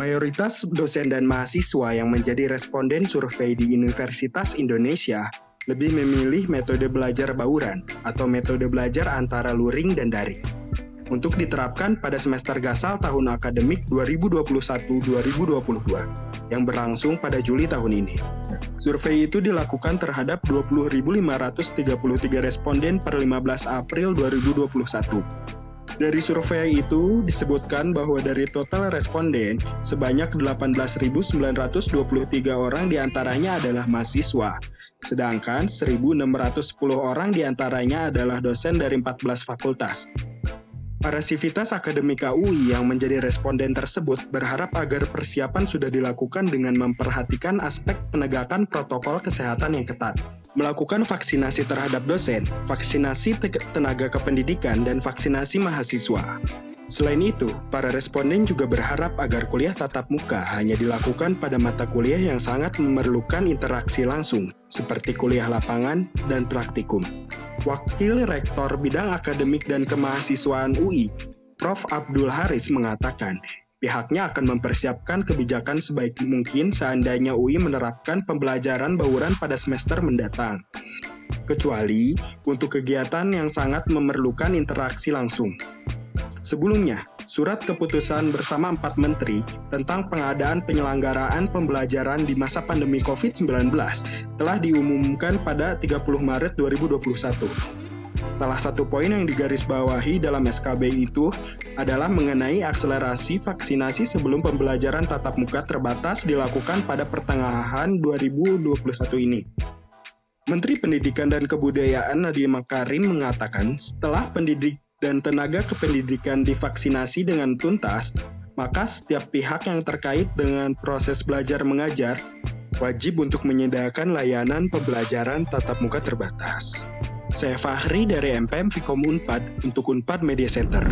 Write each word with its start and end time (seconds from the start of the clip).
Mayoritas 0.00 0.64
dosen 0.72 1.12
dan 1.12 1.28
mahasiswa 1.28 1.92
yang 1.92 2.08
menjadi 2.08 2.48
responden 2.48 3.04
survei 3.04 3.52
di 3.52 3.76
Universitas 3.76 4.56
Indonesia 4.56 5.28
lebih 5.68 5.92
memilih 5.92 6.48
metode 6.48 6.88
belajar 6.88 7.36
bauran 7.36 7.84
atau 8.08 8.24
metode 8.24 8.64
belajar 8.72 9.04
antara 9.12 9.52
luring 9.52 9.92
dan 9.92 10.08
daring 10.08 10.40
untuk 11.12 11.36
diterapkan 11.36 12.00
pada 12.00 12.16
semester 12.16 12.56
gasal 12.56 12.96
tahun 12.96 13.36
akademik 13.36 13.84
2021-2022 13.92 15.60
yang 16.48 16.64
berlangsung 16.64 17.20
pada 17.20 17.36
Juli 17.44 17.68
tahun 17.68 17.92
ini. 17.92 18.16
Survei 18.80 19.28
itu 19.28 19.44
dilakukan 19.44 20.00
terhadap 20.00 20.40
20.533 20.48 21.20
responden 22.40 22.96
per 22.96 23.20
15 23.20 23.28
April 23.68 24.16
2021 24.16 25.61
dari 26.00 26.20
survei 26.24 26.80
itu 26.80 27.20
disebutkan 27.26 27.92
bahwa 27.92 28.16
dari 28.16 28.48
total 28.48 28.88
responden, 28.88 29.60
sebanyak 29.84 30.32
18.923 30.32 31.36
orang 32.52 32.88
di 32.88 32.96
antaranya 32.96 33.60
adalah 33.60 33.84
mahasiswa, 33.84 34.56
sedangkan 35.04 35.68
1.610 35.68 35.98
orang 36.96 37.28
di 37.34 37.44
antaranya 37.44 38.08
adalah 38.08 38.40
dosen 38.40 38.78
dari 38.80 38.96
14 38.96 39.44
fakultas. 39.44 40.08
Para 41.02 41.18
sivitas 41.18 41.74
akademika 41.74 42.30
UI 42.30 42.70
yang 42.70 42.86
menjadi 42.86 43.18
responden 43.18 43.74
tersebut 43.74 44.22
berharap 44.30 44.70
agar 44.78 45.02
persiapan 45.10 45.66
sudah 45.66 45.90
dilakukan 45.90 46.46
dengan 46.46 46.78
memperhatikan 46.78 47.58
aspek 47.58 47.98
penegakan 48.14 48.70
protokol 48.70 49.18
kesehatan 49.18 49.74
yang 49.74 49.82
ketat, 49.82 50.14
melakukan 50.54 51.06
vaksinasi 51.06 51.64
terhadap 51.64 52.04
dosen, 52.04 52.44
vaksinasi 52.68 53.36
tenaga 53.72 54.12
kependidikan, 54.12 54.84
dan 54.84 55.00
vaksinasi 55.00 55.60
mahasiswa. 55.62 56.40
Selain 56.92 57.24
itu, 57.24 57.48
para 57.72 57.88
responden 57.88 58.44
juga 58.44 58.68
berharap 58.68 59.16
agar 59.16 59.48
kuliah 59.48 59.72
tatap 59.72 60.12
muka 60.12 60.44
hanya 60.52 60.76
dilakukan 60.76 61.40
pada 61.40 61.56
mata 61.56 61.88
kuliah 61.88 62.20
yang 62.20 62.36
sangat 62.36 62.76
memerlukan 62.76 63.48
interaksi 63.48 64.04
langsung, 64.04 64.52
seperti 64.68 65.16
kuliah 65.16 65.48
lapangan 65.48 66.04
dan 66.28 66.44
praktikum. 66.44 67.00
Wakil 67.64 68.28
Rektor 68.28 68.76
Bidang 68.76 69.14
Akademik 69.14 69.64
dan 69.70 69.88
Kemahasiswaan 69.88 70.76
UI, 70.84 71.08
Prof. 71.56 71.80
Abdul 71.94 72.28
Haris 72.28 72.68
mengatakan, 72.68 73.40
pihaknya 73.82 74.30
akan 74.30 74.56
mempersiapkan 74.56 75.26
kebijakan 75.26 75.82
sebaik 75.82 76.22
mungkin 76.22 76.70
seandainya 76.70 77.34
UI 77.34 77.58
menerapkan 77.58 78.22
pembelajaran 78.22 78.94
bauran 78.94 79.34
pada 79.42 79.58
semester 79.58 79.98
mendatang. 79.98 80.62
Kecuali 81.50 82.14
untuk 82.46 82.78
kegiatan 82.78 83.34
yang 83.34 83.50
sangat 83.50 83.90
memerlukan 83.90 84.54
interaksi 84.54 85.10
langsung. 85.10 85.58
Sebelumnya, 86.46 87.02
surat 87.26 87.62
keputusan 87.62 88.30
bersama 88.30 88.70
empat 88.70 88.98
menteri 88.98 89.42
tentang 89.74 90.06
pengadaan 90.10 90.62
penyelenggaraan 90.62 91.50
pembelajaran 91.50 92.22
di 92.22 92.38
masa 92.38 92.62
pandemi 92.62 93.02
COVID-19 93.02 93.74
telah 94.38 94.56
diumumkan 94.62 95.38
pada 95.42 95.74
30 95.78 96.02
Maret 96.22 96.54
2021. 96.54 97.81
Salah 98.30 98.56
satu 98.56 98.86
poin 98.86 99.10
yang 99.10 99.26
digarisbawahi 99.26 100.22
dalam 100.22 100.46
SKB 100.46 100.94
itu 100.94 101.34
adalah 101.74 102.06
mengenai 102.06 102.62
akselerasi 102.62 103.42
vaksinasi 103.42 104.06
sebelum 104.06 104.38
pembelajaran 104.38 105.02
tatap 105.02 105.34
muka 105.34 105.66
terbatas 105.66 106.22
dilakukan 106.22 106.86
pada 106.86 107.02
pertengahan 107.02 107.98
2021 107.98 109.26
ini. 109.26 109.40
Menteri 110.50 110.74
Pendidikan 110.78 111.30
dan 111.30 111.46
Kebudayaan 111.46 112.26
Nadiem 112.26 112.58
Makarim 112.58 113.18
mengatakan 113.18 113.78
setelah 113.78 114.26
pendidik 114.34 114.78
dan 115.02 115.18
tenaga 115.18 115.62
kependidikan 115.66 116.42
divaksinasi 116.46 117.26
dengan 117.26 117.58
tuntas, 117.58 118.14
maka 118.54 118.86
setiap 118.86 119.26
pihak 119.30 119.66
yang 119.66 119.82
terkait 119.82 120.30
dengan 120.38 120.74
proses 120.78 121.22
belajar 121.22 121.62
mengajar 121.62 122.18
wajib 122.82 123.22
untuk 123.22 123.46
menyediakan 123.46 124.12
layanan 124.12 124.66
pembelajaran 124.66 125.46
tatap 125.46 125.78
muka 125.78 126.02
terbatas. 126.02 126.90
Saya 127.32 127.56
Fahri 127.56 128.04
dari 128.04 128.36
MPM 128.36 128.68
Vkom 128.68 129.08
Unpad 129.08 129.64
untuk 129.64 129.88
Unpad 129.88 130.20
Media 130.20 130.44
Center. 130.52 130.84